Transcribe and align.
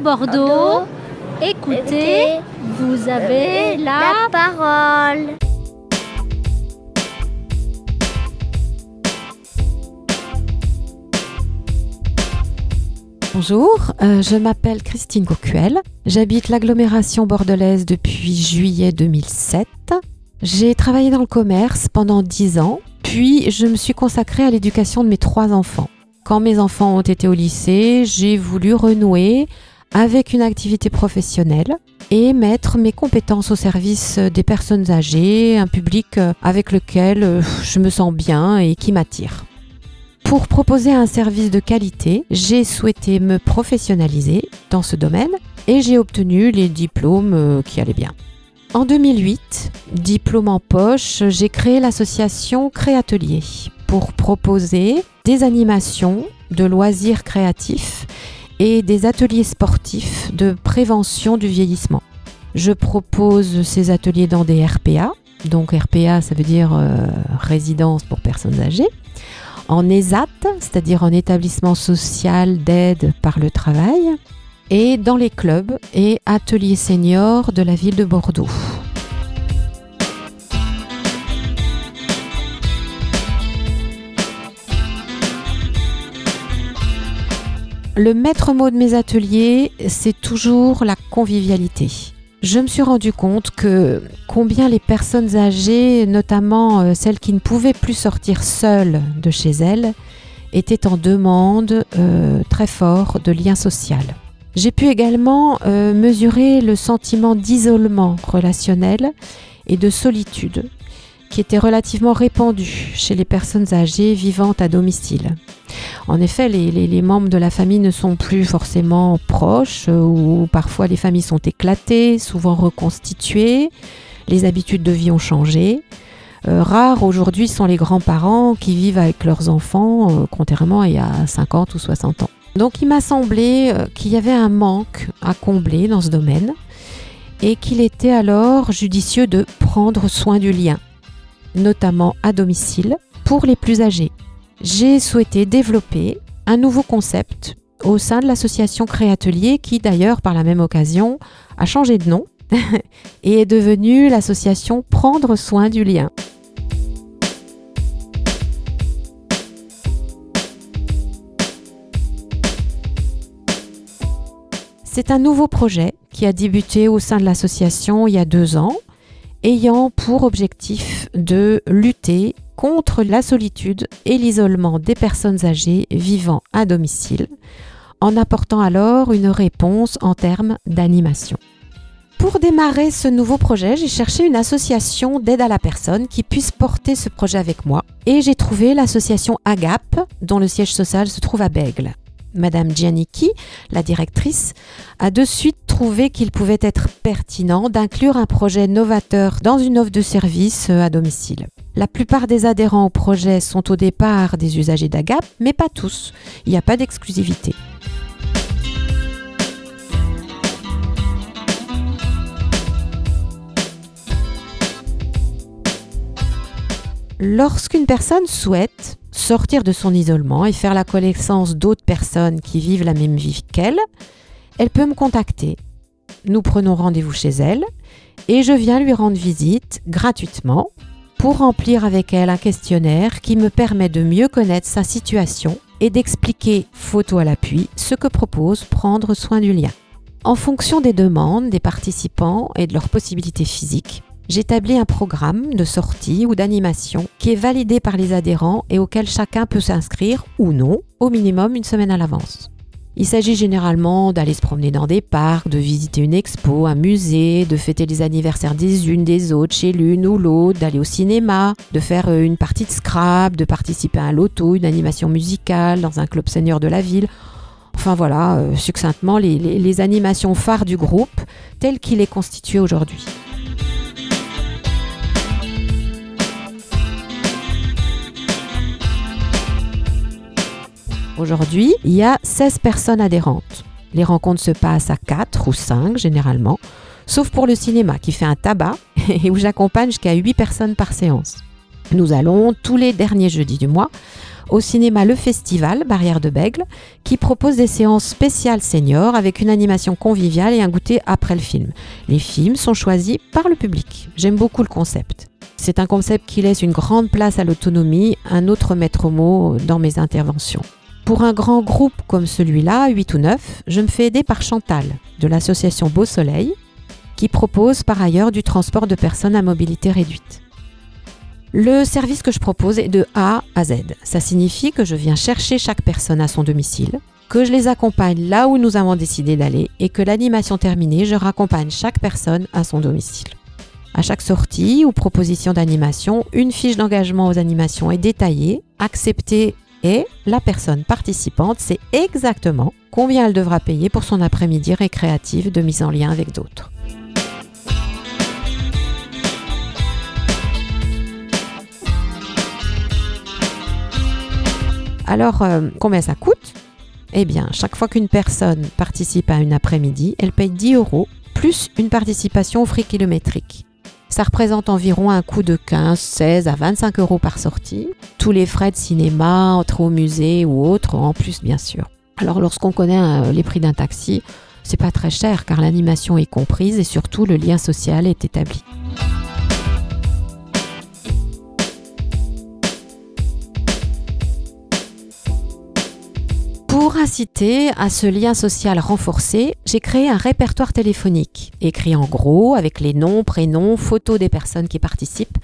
Bordeaux. 0.00 0.86
Écoutez, 1.42 2.38
vous 2.78 3.08
avez 3.08 3.76
la... 3.76 4.28
parole. 4.30 5.36
Bonjour, 13.34 13.92
euh, 14.02 14.22
je 14.22 14.36
m'appelle 14.36 14.82
Christine 14.82 15.26
Coquel. 15.26 15.80
J'habite 16.06 16.48
l'agglomération 16.48 17.26
bordelaise 17.26 17.84
depuis 17.84 18.34
juillet 18.34 18.92
2007. 18.92 19.66
J'ai 20.42 20.74
travaillé 20.74 21.10
dans 21.10 21.20
le 21.20 21.26
commerce 21.26 21.88
pendant 21.92 22.22
10 22.22 22.58
ans, 22.58 22.80
puis 23.02 23.50
je 23.50 23.66
me 23.66 23.76
suis 23.76 23.94
consacrée 23.94 24.42
à 24.42 24.50
l'éducation 24.50 25.04
de 25.04 25.08
mes 25.08 25.18
trois 25.18 25.52
enfants. 25.52 25.90
Quand 26.24 26.40
mes 26.40 26.58
enfants 26.58 26.96
ont 26.96 27.02
été 27.02 27.28
au 27.28 27.34
lycée, 27.34 28.04
j'ai 28.04 28.36
voulu 28.36 28.74
renouer 28.74 29.48
avec 29.92 30.32
une 30.32 30.42
activité 30.42 30.90
professionnelle 30.90 31.76
et 32.10 32.32
mettre 32.32 32.78
mes 32.78 32.92
compétences 32.92 33.50
au 33.50 33.56
service 33.56 34.18
des 34.18 34.42
personnes 34.42 34.90
âgées, 34.90 35.58
un 35.58 35.66
public 35.66 36.18
avec 36.42 36.72
lequel 36.72 37.22
euh, 37.22 37.42
je 37.62 37.78
me 37.78 37.90
sens 37.90 38.12
bien 38.12 38.58
et 38.58 38.76
qui 38.76 38.92
m'attire. 38.92 39.44
Pour 40.24 40.48
proposer 40.48 40.92
un 40.92 41.06
service 41.06 41.50
de 41.50 41.60
qualité, 41.60 42.24
j'ai 42.30 42.64
souhaité 42.64 43.20
me 43.20 43.38
professionnaliser 43.38 44.48
dans 44.70 44.82
ce 44.82 44.96
domaine 44.96 45.30
et 45.68 45.82
j'ai 45.82 45.98
obtenu 45.98 46.50
les 46.50 46.68
diplômes 46.68 47.34
euh, 47.34 47.62
qui 47.62 47.80
allaient 47.80 47.92
bien. 47.92 48.12
En 48.74 48.84
2008, 48.84 49.72
diplôme 49.92 50.48
en 50.48 50.60
poche, 50.60 51.22
j'ai 51.28 51.48
créé 51.48 51.80
l'association 51.80 52.70
Créatelier 52.70 53.40
pour 53.86 54.12
proposer 54.12 54.96
des 55.24 55.44
animations 55.44 56.26
de 56.50 56.64
loisirs 56.64 57.24
créatifs 57.24 58.06
et 58.58 58.82
des 58.82 59.06
ateliers 59.06 59.44
sportifs 59.44 60.34
de 60.34 60.56
prévention 60.64 61.36
du 61.36 61.46
vieillissement. 61.46 62.02
Je 62.54 62.72
propose 62.72 63.62
ces 63.62 63.90
ateliers 63.90 64.26
dans 64.26 64.44
des 64.44 64.64
RPA, 64.64 65.12
donc 65.44 65.72
RPA 65.72 66.20
ça 66.20 66.34
veut 66.34 66.44
dire 66.44 66.70
euh, 66.72 67.06
résidence 67.38 68.04
pour 68.04 68.20
personnes 68.20 68.60
âgées, 68.60 68.88
en 69.68 69.88
ESAT, 69.88 70.26
c'est-à-dire 70.60 71.02
en 71.02 71.12
établissement 71.12 71.74
social 71.74 72.58
d'aide 72.58 73.12
par 73.20 73.38
le 73.38 73.50
travail, 73.50 74.16
et 74.70 74.96
dans 74.96 75.16
les 75.16 75.30
clubs 75.30 75.78
et 75.94 76.20
ateliers 76.26 76.76
seniors 76.76 77.52
de 77.52 77.62
la 77.62 77.74
ville 77.74 77.96
de 77.96 78.04
Bordeaux. 78.04 78.48
Le 87.98 88.12
maître 88.12 88.52
mot 88.52 88.68
de 88.68 88.76
mes 88.76 88.92
ateliers, 88.92 89.72
c'est 89.88 90.12
toujours 90.12 90.84
la 90.84 90.96
convivialité. 91.08 91.90
Je 92.42 92.60
me 92.60 92.66
suis 92.66 92.82
rendu 92.82 93.10
compte 93.10 93.50
que 93.52 94.02
combien 94.28 94.68
les 94.68 94.78
personnes 94.78 95.34
âgées, 95.34 96.04
notamment 96.04 96.80
euh, 96.80 96.92
celles 96.92 97.18
qui 97.18 97.32
ne 97.32 97.38
pouvaient 97.38 97.72
plus 97.72 97.94
sortir 97.94 98.42
seules 98.42 99.00
de 99.16 99.30
chez 99.30 99.50
elles, 99.50 99.94
étaient 100.52 100.86
en 100.86 100.98
demande 100.98 101.86
euh, 101.98 102.42
très 102.50 102.66
fort 102.66 103.18
de 103.24 103.32
lien 103.32 103.54
social. 103.54 104.04
J'ai 104.54 104.72
pu 104.72 104.88
également 104.88 105.58
euh, 105.64 105.94
mesurer 105.94 106.60
le 106.60 106.76
sentiment 106.76 107.34
d'isolement 107.34 108.16
relationnel 108.28 109.12
et 109.68 109.78
de 109.78 109.88
solitude 109.88 110.68
était 111.40 111.58
relativement 111.58 112.12
répandu 112.12 112.92
chez 112.94 113.14
les 113.14 113.24
personnes 113.24 113.72
âgées 113.72 114.14
vivant 114.14 114.54
à 114.58 114.68
domicile. 114.68 115.34
En 116.08 116.20
effet, 116.20 116.48
les, 116.48 117.02
membres 117.02 117.28
de 117.28 117.38
la 117.38 117.50
famille 117.50 117.78
ne 117.78 117.90
sont 117.90 118.16
plus 118.16 118.44
forcément 118.44 119.18
proches 119.26 119.86
euh, 119.88 120.00
ou 120.00 120.48
parfois 120.50 120.86
les 120.86 120.96
familles 120.96 121.22
sont 121.22 121.38
éclatées, 121.38 122.18
souvent 122.18 122.54
reconstituées, 122.54 123.70
les 124.28 124.44
habitudes 124.44 124.82
de 124.82 124.92
vie 124.92 125.10
ont 125.10 125.18
changé. 125.18 125.82
Euh, 126.48 126.62
rares 126.62 127.02
aujourd'hui 127.02 127.48
sont 127.48 127.66
les 127.66 127.76
grands-parents 127.76 128.54
qui 128.54 128.76
vivent 128.76 128.98
avec 128.98 129.24
leurs 129.24 129.48
enfants, 129.48 130.10
euh, 130.10 130.26
contrairement 130.30 130.82
à 130.82 130.88
il 130.88 130.94
y 130.94 130.98
a 130.98 131.26
50 131.26 131.74
ou 131.74 131.78
60 131.78 132.22
ans. 132.22 132.30
Donc 132.54 132.80
il 132.80 132.88
m'a 132.88 133.00
semblé 133.00 133.74
qu'il 133.94 134.12
y 134.12 134.16
avait 134.16 134.32
un 134.32 134.48
manque 134.48 135.08
à 135.20 135.34
combler 135.34 135.88
dans 135.88 136.00
ce 136.00 136.08
domaine 136.08 136.54
et 137.42 137.56
qu'il 137.56 137.82
était 137.82 138.12
alors 138.12 138.72
judicieux 138.72 139.26
de 139.26 139.44
prendre 139.58 140.08
soin 140.08 140.38
du 140.38 140.52
lien 140.52 140.78
notamment 141.56 142.14
à 142.22 142.32
domicile, 142.32 142.96
pour 143.24 143.44
les 143.44 143.56
plus 143.56 143.80
âgés. 143.80 144.12
J'ai 144.60 145.00
souhaité 145.00 145.46
développer 145.46 146.18
un 146.46 146.56
nouveau 146.56 146.82
concept 146.82 147.56
au 147.84 147.98
sein 147.98 148.20
de 148.20 148.26
l'association 148.26 148.86
Créatelier 148.86 149.58
qui 149.58 149.78
d'ailleurs 149.78 150.22
par 150.22 150.34
la 150.34 150.44
même 150.44 150.60
occasion 150.60 151.18
a 151.58 151.66
changé 151.66 151.98
de 151.98 152.08
nom 152.08 152.24
et 153.22 153.40
est 153.40 153.46
devenue 153.46 154.08
l'association 154.08 154.84
Prendre 154.88 155.36
soin 155.36 155.68
du 155.68 155.84
lien. 155.84 156.10
C'est 164.84 165.10
un 165.10 165.18
nouveau 165.18 165.46
projet 165.46 165.92
qui 166.10 166.24
a 166.24 166.32
débuté 166.32 166.88
au 166.88 166.98
sein 166.98 167.18
de 167.18 167.24
l'association 167.24 168.06
il 168.06 168.14
y 168.14 168.18
a 168.18 168.24
deux 168.24 168.56
ans 168.56 168.72
ayant 169.46 169.90
pour 169.90 170.24
objectif 170.24 171.08
de 171.14 171.62
lutter 171.68 172.34
contre 172.56 173.04
la 173.04 173.22
solitude 173.22 173.86
et 174.04 174.18
l'isolement 174.18 174.80
des 174.80 174.96
personnes 174.96 175.46
âgées 175.46 175.86
vivant 175.92 176.42
à 176.52 176.66
domicile, 176.66 177.28
en 178.00 178.16
apportant 178.16 178.60
alors 178.60 179.12
une 179.12 179.28
réponse 179.28 179.98
en 180.02 180.14
termes 180.14 180.58
d'animation. 180.66 181.38
Pour 182.18 182.40
démarrer 182.40 182.90
ce 182.90 183.06
nouveau 183.06 183.38
projet, 183.38 183.76
j'ai 183.76 183.88
cherché 183.88 184.26
une 184.26 184.34
association 184.34 185.20
d'aide 185.20 185.42
à 185.42 185.48
la 185.48 185.60
personne 185.60 186.08
qui 186.08 186.24
puisse 186.24 186.50
porter 186.50 186.96
ce 186.96 187.08
projet 187.08 187.38
avec 187.38 187.66
moi 187.66 187.84
et 188.04 188.22
j'ai 188.22 188.34
trouvé 188.34 188.74
l'association 188.74 189.38
AGAP 189.44 190.08
dont 190.22 190.40
le 190.40 190.48
siège 190.48 190.74
social 190.74 191.06
se 191.06 191.20
trouve 191.20 191.42
à 191.42 191.48
Bègle. 191.48 191.94
Madame 192.36 192.70
Giannicchi, 192.70 193.30
la 193.70 193.82
directrice, 193.82 194.52
a 194.98 195.10
de 195.10 195.24
suite 195.24 195.56
trouvé 195.66 196.10
qu'il 196.10 196.30
pouvait 196.30 196.58
être 196.60 196.88
pertinent 197.02 197.68
d'inclure 197.68 198.16
un 198.16 198.26
projet 198.26 198.66
novateur 198.66 199.38
dans 199.42 199.58
une 199.58 199.78
offre 199.78 199.90
de 199.90 200.00
service 200.00 200.68
euh, 200.70 200.82
à 200.82 200.90
domicile. 200.90 201.48
La 201.74 201.86
plupart 201.86 202.26
des 202.26 202.46
adhérents 202.46 202.86
au 202.86 202.90
projet 202.90 203.40
sont 203.40 203.70
au 203.70 203.76
départ 203.76 204.38
des 204.38 204.58
usagers 204.58 204.88
d'AGAP, 204.88 205.24
mais 205.40 205.52
pas 205.52 205.68
tous. 205.68 206.12
Il 206.46 206.52
n'y 206.52 206.58
a 206.58 206.62
pas 206.62 206.76
d'exclusivité. 206.76 207.54
Lorsqu'une 217.18 217.86
personne 217.86 218.26
souhaite 218.26 218.98
sortir 219.26 219.64
de 219.64 219.72
son 219.72 219.92
isolement 219.92 220.46
et 220.46 220.52
faire 220.52 220.72
la 220.72 220.84
connaissance 220.84 221.56
d'autres 221.56 221.84
personnes 221.84 222.40
qui 222.40 222.60
vivent 222.60 222.84
la 222.84 222.94
même 222.94 223.16
vie 223.16 223.42
qu'elle, 223.52 223.80
elle 224.56 224.70
peut 224.70 224.86
me 224.86 224.94
contacter. 224.94 225.56
Nous 226.26 226.42
prenons 226.42 226.76
rendez-vous 226.76 227.10
chez 227.10 227.30
elle 227.30 227.64
et 228.28 228.44
je 228.44 228.52
viens 228.52 228.78
lui 228.78 228.92
rendre 228.92 229.16
visite 229.16 229.82
gratuitement 229.88 230.68
pour 231.18 231.38
remplir 231.38 231.84
avec 231.84 232.12
elle 232.12 232.30
un 232.30 232.36
questionnaire 232.36 233.20
qui 233.20 233.34
me 233.34 233.50
permet 233.50 233.88
de 233.88 234.04
mieux 234.04 234.28
connaître 234.28 234.68
sa 234.68 234.84
situation 234.84 235.58
et 235.80 235.90
d'expliquer, 235.90 236.66
photo 236.70 237.18
à 237.18 237.24
l'appui, 237.24 237.68
ce 237.74 237.96
que 237.96 238.06
propose 238.06 238.62
prendre 238.62 239.14
soin 239.14 239.40
du 239.40 239.52
lien. 239.52 239.72
En 240.22 240.36
fonction 240.36 240.80
des 240.80 240.92
demandes 240.92 241.50
des 241.50 241.58
participants 241.58 242.50
et 242.54 242.68
de 242.68 242.74
leurs 242.74 242.88
possibilités 242.88 243.44
physiques, 243.44 244.04
j'établis 244.28 244.78
un 244.78 244.84
programme 244.84 245.54
de 245.54 245.64
sortie 245.64 246.26
ou 246.26 246.34
d'animation 246.34 247.06
qui 247.18 247.32
est 247.32 247.36
validé 247.36 247.80
par 247.80 247.96
les 247.96 248.12
adhérents 248.12 248.64
et 248.70 248.78
auquel 248.78 249.06
chacun 249.06 249.46
peut 249.46 249.60
s'inscrire 249.60 250.24
ou 250.38 250.52
non 250.52 250.80
au 251.00 251.10
minimum 251.10 251.54
une 251.54 251.64
semaine 251.64 251.90
à 251.90 251.96
l'avance. 251.96 252.50
Il 252.98 253.04
s'agit 253.04 253.36
généralement 253.36 254.14
d'aller 254.14 254.32
se 254.32 254.40
promener 254.40 254.70
dans 254.70 254.86
des 254.86 255.02
parcs, 255.02 255.48
de 255.48 255.58
visiter 255.58 256.00
une 256.00 256.14
expo, 256.14 256.64
un 256.64 256.74
musée, 256.74 257.44
de 257.44 257.58
fêter 257.58 257.84
les 257.84 258.00
anniversaires 258.00 258.54
des 258.54 258.88
unes 258.88 259.04
des 259.04 259.34
autres 259.34 259.54
chez 259.54 259.70
l'une 259.70 260.06
ou 260.06 260.16
l'autre, 260.16 260.60
d'aller 260.60 260.78
au 260.78 260.84
cinéma, 260.84 261.52
de 261.72 261.80
faire 261.80 262.08
euh, 262.08 262.22
une 262.22 262.38
partie 262.38 262.64
de 262.64 262.70
scrap, 262.70 263.36
de 263.36 263.44
participer 263.44 263.98
à 263.98 264.04
un 264.04 264.12
loto, 264.12 264.54
une 264.54 264.64
animation 264.64 265.10
musicale 265.10 265.82
dans 265.82 266.00
un 266.00 266.06
club 266.06 266.26
senior 266.30 266.58
de 266.58 266.68
la 266.68 266.80
ville. 266.80 267.06
Enfin 267.74 267.94
voilà, 267.94 268.36
euh, 268.36 268.56
succinctement, 268.56 269.18
les, 269.18 269.38
les 269.38 269.80
animations 269.82 270.32
phares 270.32 270.64
du 270.64 270.78
groupe 270.78 271.20
tel 271.60 271.78
qu'il 271.80 272.00
est 272.00 272.06
constitué 272.06 272.60
aujourd'hui. 272.60 273.04
Aujourd'hui, 281.18 281.74
il 281.82 281.92
y 281.92 282.02
a 282.02 282.18
16 282.22 282.58
personnes 282.58 283.00
adhérentes. 283.00 283.64
Les 283.94 284.04
rencontres 284.04 284.42
se 284.42 284.50
passent 284.50 284.90
à 284.90 284.98
4 284.98 285.48
ou 285.48 285.54
5 285.54 285.96
généralement, 285.96 286.58
sauf 287.06 287.30
pour 287.30 287.46
le 287.46 287.54
cinéma 287.54 287.98
qui 287.98 288.12
fait 288.12 288.26
un 288.26 288.34
tabac 288.34 288.76
et 289.08 289.30
où 289.30 289.36
j'accompagne 289.36 289.88
jusqu'à 289.88 290.12
8 290.12 290.34
personnes 290.34 290.76
par 290.76 290.92
séance. 290.92 291.38
Nous 291.92 292.12
allons 292.12 292.52
tous 292.62 292.76
les 292.76 292.92
derniers 292.92 293.30
jeudis 293.30 293.56
du 293.56 293.66
mois 293.66 293.90
au 294.50 294.60
cinéma 294.60 295.06
Le 295.06 295.14
Festival, 295.14 295.84
Barrière 295.84 296.20
de 296.20 296.28
Bègle, 296.28 296.64
qui 297.02 297.16
propose 297.16 297.56
des 297.56 297.66
séances 297.66 298.04
spéciales 298.04 298.60
seniors 298.60 299.14
avec 299.14 299.40
une 299.40 299.48
animation 299.48 299.96
conviviale 299.96 300.52
et 300.52 300.60
un 300.60 300.68
goûter 300.68 301.00
après 301.06 301.34
le 301.34 301.40
film. 301.40 301.70
Les 302.08 302.18
films 302.18 302.56
sont 302.56 302.74
choisis 302.74 303.16
par 303.32 303.48
le 303.48 303.54
public. 303.54 304.10
J'aime 304.16 304.36
beaucoup 304.36 304.62
le 304.62 304.68
concept. 304.68 305.28
C'est 305.56 305.78
un 305.78 305.86
concept 305.86 306.26
qui 306.26 306.42
laisse 306.42 306.60
une 306.60 306.72
grande 306.72 307.10
place 307.10 307.38
à 307.38 307.44
l'autonomie, 307.44 308.18
un 308.30 308.48
autre 308.48 308.74
maître 308.74 309.08
mot 309.08 309.56
dans 309.66 309.78
mes 309.78 309.98
interventions. 309.98 310.62
Pour 311.06 311.22
un 311.22 311.32
grand 311.32 311.62
groupe 311.62 312.02
comme 312.08 312.26
celui-là, 312.26 312.88
8 312.88 313.14
ou 313.14 313.18
9, 313.18 313.62
je 313.68 313.80
me 313.80 313.86
fais 313.86 314.06
aider 314.06 314.24
par 314.24 314.42
Chantal, 314.42 314.84
de 315.20 315.28
l'association 315.28 315.88
Beau 315.88 316.04
Soleil, 316.04 316.52
qui 317.14 317.28
propose 317.28 317.84
par 317.84 318.02
ailleurs 318.02 318.32
du 318.32 318.42
transport 318.42 318.88
de 318.88 318.96
personnes 318.96 319.36
à 319.36 319.42
mobilité 319.42 319.92
réduite. 319.92 320.42
Le 321.52 321.84
service 321.84 322.22
que 322.22 322.32
je 322.32 322.40
propose 322.40 322.80
est 322.80 322.88
de 322.88 323.06
A 323.14 323.44
à 323.54 323.62
Z. 323.62 323.84
Ça 324.02 324.18
signifie 324.18 324.72
que 324.72 324.84
je 324.84 324.96
viens 324.96 325.14
chercher 325.14 325.58
chaque 325.58 325.82
personne 325.82 326.20
à 326.20 326.26
son 326.26 326.42
domicile, 326.42 326.98
que 327.28 327.44
je 327.44 327.52
les 327.52 327.68
accompagne 327.68 328.28
là 328.28 328.48
où 328.48 328.58
nous 328.58 328.76
avons 328.76 328.96
décidé 328.96 329.36
d'aller 329.36 329.70
et 329.78 329.90
que 329.90 330.02
l'animation 330.02 330.58
terminée, 330.58 331.04
je 331.04 331.14
raccompagne 331.14 331.70
chaque 331.70 332.00
personne 332.00 332.48
à 332.52 332.64
son 332.64 332.80
domicile. 332.80 333.28
À 333.94 334.02
chaque 334.02 334.22
sortie 334.22 334.84
ou 334.84 334.90
proposition 334.90 335.52
d'animation, 335.52 336.24
une 336.32 336.50
fiche 336.50 336.76
d'engagement 336.76 337.28
aux 337.28 337.38
animations 337.38 337.92
est 337.92 337.96
détaillée, 337.96 338.64
acceptée 338.80 339.54
et 339.86 340.04
la 340.26 340.40
personne 340.40 340.82
participante 340.82 341.60
sait 341.60 341.78
exactement 341.92 342.74
combien 342.90 343.24
elle 343.26 343.32
devra 343.32 343.60
payer 343.60 343.88
pour 343.88 344.02
son 344.02 344.20
après-midi 344.20 344.74
récréatif 344.74 345.52
de 345.52 345.60
mise 345.60 345.80
en 345.80 345.90
lien 345.90 346.10
avec 346.10 346.32
d'autres. 346.32 346.72
Alors, 355.06 355.42
euh, 355.42 355.68
combien 355.78 356.00
ça 356.00 356.16
coûte? 356.16 356.52
Eh 357.12 357.24
bien, 357.24 357.48
chaque 357.52 357.76
fois 357.76 357.86
qu'une 357.86 358.08
personne 358.08 358.66
participe 358.76 359.30
à 359.30 359.36
une 359.36 359.52
après-midi, 359.52 360.16
elle 360.18 360.32
paye 360.32 360.50
10 360.50 360.74
euros 360.74 361.06
plus 361.32 361.68
une 361.78 361.90
participation 361.90 362.62
au 362.62 362.66
frais 362.66 362.82
kilométrique. 362.82 363.65
Ça 364.16 364.22
représente 364.22 364.70
environ 364.70 365.10
un 365.10 365.20
coût 365.20 365.42
de 365.42 365.56
15, 365.56 365.98
16 365.98 366.48
à 366.48 366.54
25 366.54 367.00
euros 367.00 367.18
par 367.18 367.38
sortie. 367.38 367.90
Tous 368.16 368.32
les 368.32 368.46
frais 368.46 368.70
de 368.70 368.76
cinéma, 368.76 369.52
entre 369.52 369.82
au 369.82 369.90
musée 369.90 370.46
ou 370.46 370.64
autres, 370.64 370.94
en 370.94 371.12
plus 371.12 371.42
bien 371.42 371.58
sûr. 371.58 371.90
Alors 372.16 372.40
lorsqu'on 372.40 372.72
connaît 372.72 372.98
euh, 372.98 373.30
les 373.30 373.42
prix 373.42 373.60
d'un 373.60 373.74
taxi, 373.74 374.22
c'est 374.62 374.78
pas 374.78 374.90
très 374.90 375.10
cher 375.10 375.44
car 375.44 375.60
l'animation 375.60 376.16
est 376.16 376.24
comprise 376.24 376.78
et 376.78 376.84
surtout 376.84 377.26
le 377.26 377.36
lien 377.36 377.58
social 377.58 378.06
est 378.06 378.24
établi. 378.24 378.64
Pour 386.78 386.98
inciter 386.98 387.70
à 387.78 387.88
ce 387.88 388.06
lien 388.06 388.34
social 388.34 388.78
renforcé, 388.78 389.54
j'ai 389.64 389.80
créé 389.80 390.10
un 390.10 390.18
répertoire 390.18 390.74
téléphonique, 390.74 391.54
écrit 391.62 391.96
en 391.96 392.04
gros 392.04 392.54
avec 392.54 392.80
les 392.80 392.92
noms, 392.92 393.24
prénoms, 393.24 393.78
photos 393.78 394.18
des 394.18 394.28
personnes 394.28 394.68
qui 394.68 394.78
participent, 394.78 395.38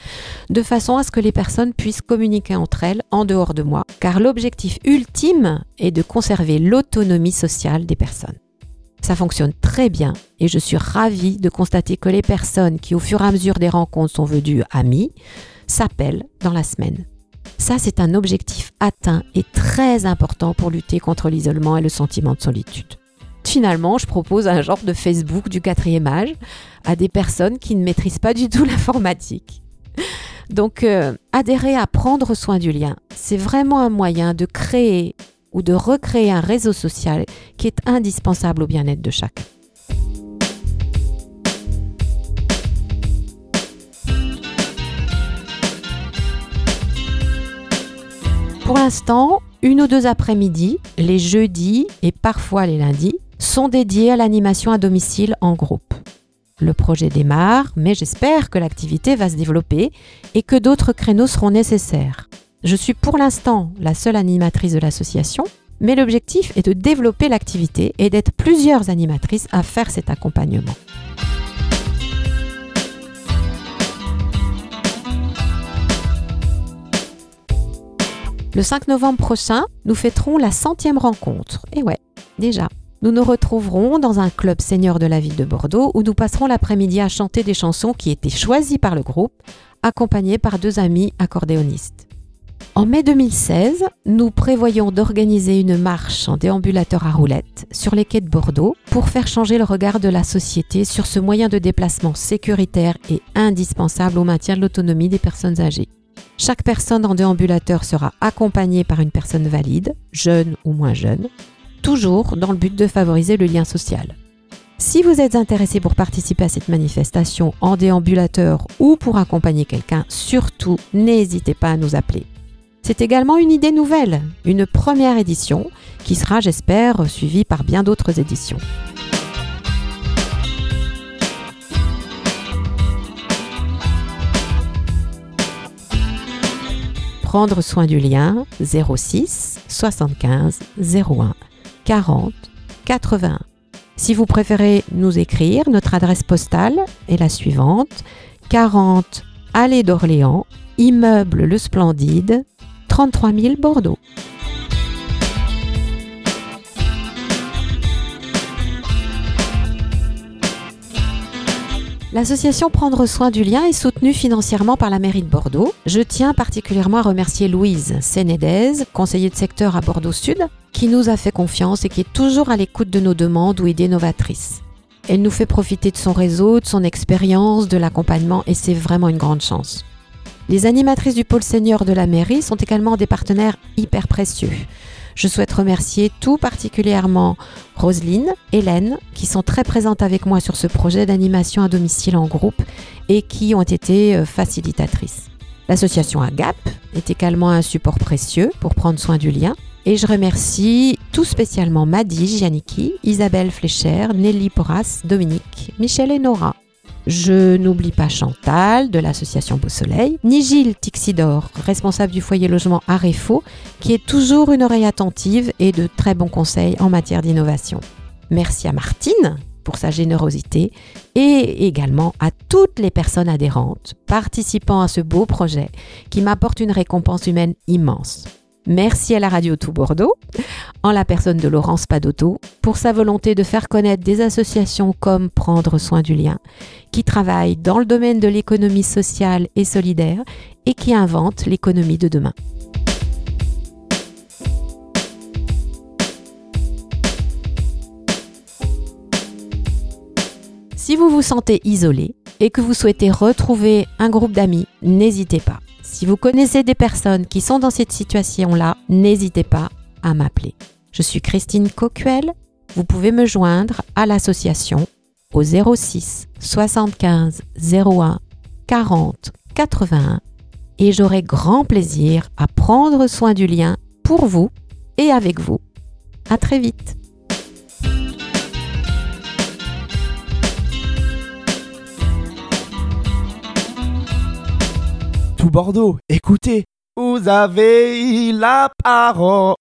de 0.51 0.63
façon 0.63 0.99
à 0.99 1.05
ce 1.05 1.11
que 1.11 1.21
les 1.21 1.33
personnes 1.33 1.73
puissent 1.73 2.03
communiquer 2.03 2.55
entre 2.55 2.85
elles 2.85 3.01
en 3.11 3.25
dehors 3.25 3.55
de 3.55 3.63
moi, 3.63 3.85
car 3.99 4.21
l'objectif 4.21 4.79
ultime 4.85 5.65
est 5.79 5.91
de 5.91 6.03
conserver 6.03 6.59
l'autonomie 6.59 7.33
sociale 7.33 7.87
des 7.87 7.97
personnes. 7.97 8.39
Ça 9.01 9.17
fonctionne 9.17 9.55
très 9.55 9.89
bien 9.89 10.13
et 10.39 10.49
je 10.49 10.59
suis 10.59 10.77
ravie 10.77 11.39
de 11.39 11.49
constater 11.49 11.97
que 11.97 12.11
les 12.11 12.21
personnes 12.21 12.79
qui 12.79 12.95
au 12.95 12.99
fur 12.99 13.23
et 13.23 13.27
à 13.27 13.33
mesure 13.33 13.55
des 13.55 13.71
rencontres 13.71 14.17
sont 14.17 14.27
venues 14.27 14.65
amies 14.71 15.13
s'appellent 15.67 16.27
dans 16.43 16.53
la 16.53 16.63
semaine. 16.63 17.07
Ça, 17.59 17.79
c'est 17.79 18.01
un 18.01 18.15
objectif 18.15 18.73
atteint 18.81 19.23
et 19.35 19.45
très 19.45 20.07
important 20.07 20.55
pour 20.55 20.71
lutter 20.71 20.99
contre 20.99 21.31
l'isolement 21.31 21.77
et 21.77 21.83
le 21.83 21.89
sentiment 21.89 22.35
de 22.35 22.41
solitude. 22.41 22.97
Finalement, 23.45 23.99
je 23.99 24.07
propose 24.07 24.49
un 24.49 24.63
genre 24.63 24.79
de 24.83 24.93
Facebook 24.93 25.49
du 25.49 25.61
quatrième 25.61 26.07
âge 26.07 26.33
à 26.85 26.97
des 26.97 27.09
personnes 27.09 27.59
qui 27.59 27.75
ne 27.77 27.85
maîtrisent 27.85 28.19
pas 28.19 28.35
du 28.35 28.49
tout 28.49 28.65
l'informatique. 28.67 29.63
Donc, 30.51 30.85
euh, 30.85 31.15
adhérer 31.33 31.77
à 31.77 31.87
prendre 31.87 32.35
soin 32.35 32.59
du 32.59 32.73
lien, 32.73 32.97
c'est 33.15 33.37
vraiment 33.37 33.81
un 33.81 33.91
moyen 33.91 34.35
de 34.35 34.47
créer 34.47 35.15
ou 35.53 35.63
de 35.63 35.73
recréer 35.73 36.31
un 36.31 36.41
réseau 36.41 36.73
social 36.73 37.25
qui 37.57 37.67
est 37.67 37.79
indispensable 37.87 38.63
au 38.63 38.67
bien-être 38.67 39.03
de 39.03 39.11
chacun. 39.11 39.45
Pour 48.65 48.77
l'instant, 48.77 49.41
une 49.61 49.83
ou 49.83 49.87
deux 49.89 50.07
après-midi, 50.07 50.79
les 50.97 51.19
jeudis 51.19 51.87
et 52.03 52.13
parfois 52.13 52.65
les 52.67 52.79
lundis, 52.79 53.19
sont 53.39 53.69
dédiés 53.69 54.13
à 54.13 54.17
l'animation 54.17 54.71
à 54.71 54.79
domicile 54.79 55.35
en 55.41 55.55
groupe. 55.55 55.95
Le 56.61 56.73
projet 56.73 57.09
démarre, 57.09 57.73
mais 57.75 57.95
j'espère 57.95 58.51
que 58.51 58.59
l'activité 58.59 59.17
va 59.17 59.29
se 59.29 59.37
développer 59.37 59.91
et 60.35 60.45
que 60.45 60.57
d'autres 60.57 60.93
créneaux 60.93 61.27
seront 61.27 61.51
nécessaires. 61.51 62.29
Je 62.63 62.77
suis 62.77 62.95
pour 62.95 63.19
l'instant 63.19 63.73
la 63.81 63.95
seule 63.95 64.15
animatrice 64.15 64.75
de 64.75 64.79
l'association, 64.79 65.43
mais 65.81 65.97
l'objectif 65.97 66.57
est 66.57 66.65
de 66.65 66.73
développer 66.73 67.29
l'activité 67.29 67.93
et 67.99 68.11
d'être 68.11 68.31
plusieurs 68.31 68.91
animatrices 68.91 69.49
à 69.51 69.65
faire 69.65 69.91
cet 69.91 70.09
accompagnement. 70.09 70.75
Le 78.55 78.63
5 78.63 78.89
novembre 78.89 79.17
prochain, 79.17 79.65
nous 79.87 79.95
fêterons 79.95 80.37
la 80.37 80.51
centième 80.51 80.99
rencontre. 80.99 81.65
Et 81.73 81.83
ouais, 81.83 81.99
déjà. 82.39 82.69
Nous 83.01 83.11
nous 83.11 83.25
retrouverons 83.25 83.99
dans 83.99 84.21
un 84.21 84.29
club 84.29 84.61
senior 84.61 84.99
de 84.99 85.07
la 85.07 85.21
ville 85.21 85.37
de 85.37 85.47
Bordeaux 85.47 85.91
où 85.95 86.03
nous 86.03 86.13
passerons 86.13 86.47
l'après-midi 86.47 87.01
à 87.01 87.09
chanter 87.09 87.43
des 87.43 87.55
chansons 87.55 87.95
qui 87.95 88.11
étaient 88.11 88.29
choisies 88.29 88.79
par 88.79 88.95
le 88.95 89.03
groupe, 89.03 89.33
accompagnés 89.83 90.37
par 90.37 90.59
deux 90.59 90.79
amis 90.79 91.15
accordéonistes. 91.19 92.07
En 92.75 92.85
mai 92.85 93.03
2016, 93.03 93.85
nous 94.05 94.31
prévoyons 94.31 94.93
d'organiser 94.93 95.59
une 95.59 95.79
marche 95.79 96.29
en 96.29 96.37
déambulateur 96.37 97.07
à 97.07 97.11
roulettes 97.11 97.67
sur 97.73 97.95
les 97.95 98.05
quais 98.05 98.21
de 98.21 98.29
Bordeaux 98.29 98.77
pour 98.91 99.09
faire 99.09 99.29
changer 99.29 99.57
le 99.57 99.65
regard 99.65 99.99
de 99.99 100.11
la 100.11 100.25
société 100.25 100.85
sur 100.85 101.07
ce 101.07 101.19
moyen 101.21 101.49
de 101.49 101.59
déplacement 101.59 102.15
sécuritaire 102.15 102.99
et 103.09 103.23
indispensable 103.35 104.19
au 104.19 104.25
maintien 104.25 104.57
de 104.57 104.61
l'autonomie 104.61 105.09
des 105.09 105.19
personnes 105.19 105.59
âgées. 105.59 105.89
Chaque 106.39 106.63
personne 106.63 107.07
en 107.07 107.15
déambulateur 107.15 107.85
sera 107.85 108.13
accompagnée 108.21 108.85
par 108.85 109.01
une 109.01 109.11
personne 109.11 109.47
valide, 109.47 109.95
jeune 110.13 110.57
ou 110.65 110.73
moins 110.73 110.95
jeune, 110.95 111.29
toujours 111.83 112.37
dans 112.37 112.53
le 112.53 112.59
but 112.59 112.75
de 112.75 112.87
favoriser 112.87 113.37
le 113.37 113.47
lien 113.47 113.65
social. 113.65 114.17
Si 114.79 115.03
vous 115.03 115.21
êtes 115.21 115.37
intéressé 115.37 115.79
pour 115.79 115.95
participer 115.95 116.45
à 116.45 116.49
cette 116.49 116.69
manifestation 116.69 117.55
en 117.61 117.77
déambulateur 117.77 118.67
ou 118.81 118.97
pour 118.97 119.17
accompagner 119.17 119.65
quelqu'un, 119.65 120.05
surtout 120.09 120.77
n'hésitez 120.93 121.55
pas 121.55 121.71
à 121.71 121.77
nous 121.77 121.95
appeler. 121.95 122.27
C'est 122.83 123.01
également 123.01 123.37
une 123.37 123.53
idée 123.53 123.71
nouvelle, 123.71 124.23
une 124.45 124.67
première 124.67 125.17
édition 125.17 125.71
qui 126.03 126.17
sera, 126.17 126.41
j'espère, 126.41 127.09
suivie 127.09 127.45
par 127.45 127.63
bien 127.63 127.85
d'autres 127.85 128.19
éditions. 128.19 128.59
Prendre 137.33 137.63
soin 137.63 137.87
du 137.87 137.99
lien 137.99 138.45
06 138.63 139.61
75 139.67 140.59
01 140.79 141.35
40 141.87 142.35
81. 142.85 143.39
Si 143.97 144.13
vous 144.13 144.27
préférez 144.27 144.85
nous 144.93 145.19
écrire, 145.19 145.71
notre 145.71 145.95
adresse 145.95 146.23
postale 146.23 146.79
est 147.09 147.17
la 147.17 147.31
suivante 147.31 148.05
40 148.51 149.25
Allée 149.55 149.83
d'Orléans, 149.83 150.45
immeuble 150.77 151.45
Le 151.45 151.57
Splendide, 151.57 152.45
33 152.89 153.33
000 153.33 153.55
Bordeaux. 153.59 153.97
L'association 162.15 162.69
Prendre 162.69 163.07
soin 163.07 163.31
du 163.31 163.43
lien 163.43 163.65
est 163.65 163.73
soutenue 163.73 164.13
financièrement 164.13 164.77
par 164.77 164.91
la 164.91 164.99
mairie 164.99 165.23
de 165.23 165.29
Bordeaux. 165.29 165.73
Je 165.87 166.03
tiens 166.03 166.35
particulièrement 166.35 166.99
à 166.99 167.03
remercier 167.03 167.49
Louise 167.49 167.97
Sénédez, 168.03 168.85
conseiller 168.93 169.31
de 169.31 169.35
secteur 169.35 169.77
à 169.77 169.81
Bordeaux 169.81 170.13
Sud, 170.13 170.47
qui 170.73 170.89
nous 170.89 171.09
a 171.09 171.17
fait 171.17 171.33
confiance 171.33 171.87
et 171.87 171.89
qui 171.89 172.03
est 172.03 172.13
toujours 172.13 172.51
à 172.51 172.59
l'écoute 172.59 172.91
de 172.91 173.01
nos 173.01 173.15
demandes 173.15 173.61
ou 173.61 173.67
idées 173.67 173.89
novatrices. 173.89 174.61
Elle 175.09 175.23
nous 175.23 175.31
fait 175.31 175.47
profiter 175.47 175.91
de 175.91 175.97
son 175.97 176.13
réseau, 176.13 176.61
de 176.61 176.67
son 176.67 176.85
expérience, 176.85 177.67
de 177.67 177.79
l'accompagnement 177.79 178.45
et 178.47 178.53
c'est 178.53 178.75
vraiment 178.75 179.09
une 179.09 179.17
grande 179.17 179.41
chance. 179.41 179.87
Les 180.51 180.67
animatrices 180.67 181.15
du 181.15 181.25
pôle 181.25 181.43
senior 181.43 181.87
de 181.87 181.95
la 181.95 182.07
mairie 182.07 182.43
sont 182.43 182.57
également 182.57 182.99
des 182.99 183.07
partenaires 183.07 183.57
hyper 183.79 184.07
précieux. 184.07 184.51
Je 185.15 185.29
souhaite 185.29 185.53
remercier 185.53 186.11
tout 186.21 186.39
particulièrement 186.39 187.37
Roselyne, 187.77 188.33
Hélène, 188.53 188.99
qui 189.15 189.27
sont 189.27 189.43
très 189.43 189.65
présentes 189.65 190.03
avec 190.03 190.27
moi 190.27 190.41
sur 190.41 190.57
ce 190.57 190.67
projet 190.67 191.07
d'animation 191.07 191.63
à 191.63 191.69
domicile 191.69 192.17
en 192.17 192.27
groupe 192.27 192.63
et 193.09 193.23
qui 193.23 193.55
ont 193.55 193.63
été 193.63 194.17
euh, 194.17 194.25
facilitatrices. 194.25 195.29
L'association 195.69 196.21
AGAP 196.21 196.57
est 196.95 197.11
également 197.11 197.51
un 197.51 197.63
support 197.63 197.99
précieux 197.99 198.51
pour 198.61 198.75
prendre 198.75 198.99
soin 198.99 199.17
du 199.17 199.31
lien. 199.31 199.55
Et 199.85 199.97
je 199.97 200.07
remercie 200.07 200.99
tout 201.11 201.25
spécialement 201.25 201.87
Madi 201.87 202.39
Giannicki, 202.39 202.95
Isabelle 203.03 203.51
Flécher, 203.51 204.09
Nelly 204.15 204.49
Porras, 204.49 205.01
Dominique, 205.05 205.73
Michel 205.79 206.13
et 206.13 206.21
Nora. 206.21 206.55
Je 207.07 207.57
n'oublie 207.57 207.91
pas 207.91 208.09
Chantal 208.09 208.91
de 208.91 208.99
l'association 208.99 209.57
Beau 209.57 209.69
Soleil, 209.69 210.19
ni 210.23 210.43
Gilles 210.43 210.77
Tixidor, 210.77 211.51
responsable 211.67 212.13
du 212.13 212.21
foyer 212.21 212.47
logement 212.47 212.83
Arefo, 212.87 213.43
qui 213.81 213.93
est 213.93 214.07
toujours 214.07 214.53
une 214.53 214.63
oreille 214.63 214.85
attentive 214.85 215.53
et 215.59 215.73
de 215.73 215.89
très 215.97 216.15
bons 216.15 216.29
conseils 216.29 216.77
en 216.79 216.91
matière 216.91 217.23
d'innovation. 217.23 217.81
Merci 218.31 218.69
à 218.69 218.73
Martine 218.73 219.37
pour 219.65 219.77
sa 219.77 219.91
générosité 219.91 220.73
et 221.15 221.67
également 221.67 222.15
à 222.21 222.31
toutes 222.49 222.79
les 222.79 222.91
personnes 222.91 223.29
adhérentes 223.29 223.95
participant 224.07 224.81
à 224.81 224.89
ce 224.89 225.01
beau 225.01 225.27
projet 225.27 225.71
qui 226.11 226.21
m'apporte 226.21 226.61
une 226.61 226.73
récompense 226.73 227.27
humaine 227.27 227.55
immense. 227.67 228.25
Merci 228.67 229.15
à 229.17 229.19
la 229.19 229.29
radio 229.29 229.57
Tout 229.57 229.73
Bordeaux, 229.73 230.15
en 230.83 230.93
la 230.93 231.05
personne 231.05 231.37
de 231.37 231.49
Laurence 231.49 231.87
Padotto, 231.87 232.39
pour 232.61 232.77
sa 232.77 232.93
volonté 232.93 233.35
de 233.35 233.43
faire 233.43 233.69
connaître 233.69 234.03
des 234.03 234.21
associations 234.21 234.95
comme 234.99 235.31
Prendre 235.31 235.79
soin 235.79 236.03
du 236.03 236.15
lien, 236.15 236.39
qui 236.91 237.05
travaillent 237.05 237.57
dans 237.57 237.79
le 237.79 237.85
domaine 237.85 238.21
de 238.21 238.29
l'économie 238.29 238.83
sociale 238.83 239.49
et 239.57 239.65
solidaire 239.65 240.23
et 240.67 240.75
qui 240.75 240.95
inventent 240.95 241.47
l'économie 241.47 241.99
de 241.99 242.09
demain. 242.09 242.33
Si 250.77 250.97
vous 250.97 251.09
vous 251.09 251.23
sentez 251.23 251.61
isolé 251.65 252.17
et 252.41 252.51
que 252.51 252.61
vous 252.61 252.75
souhaitez 252.75 253.11
retrouver 253.11 253.87
un 254.01 254.11
groupe 254.11 254.33
d'amis, 254.33 254.67
n'hésitez 254.83 255.39
pas. 255.39 255.61
Si 255.83 256.07
vous 256.07 256.17
connaissez 256.17 256.65
des 256.65 256.75
personnes 256.75 257.27
qui 257.27 257.41
sont 257.41 257.61
dans 257.61 257.71
cette 257.71 257.93
situation-là, 257.93 258.77
n'hésitez 258.89 259.45
pas 259.45 259.69
à 260.03 260.15
m'appeler. 260.15 260.55
Je 260.93 261.03
suis 261.03 261.21
Christine 261.21 261.71
Coquel. 261.71 262.33
Vous 262.77 262.85
pouvez 262.85 263.13
me 263.13 263.27
joindre 263.27 263.83
à 263.97 264.07
l'association 264.07 264.87
au 265.33 265.43
06 265.43 266.29
75 266.39 267.43
01 267.63 268.19
40 268.67 269.33
81 269.55 270.21
et 270.79 270.93
j'aurai 270.93 271.23
grand 271.23 271.65
plaisir 271.65 272.29
à 272.37 272.47
prendre 272.47 273.07
soin 273.07 273.35
du 273.35 273.47
lien 273.47 273.77
pour 274.03 274.27
vous 274.27 274.51
et 274.99 275.11
avec 275.11 275.41
vous. 275.41 275.61
À 276.31 276.39
très 276.39 276.59
vite. 276.59 276.97
tout 285.43 285.51
Bordeaux, 285.51 285.99
écoutez, 286.09 286.63
vous 286.97 287.27
avez 287.27 288.33
la 288.33 288.71
parole. 288.83 289.57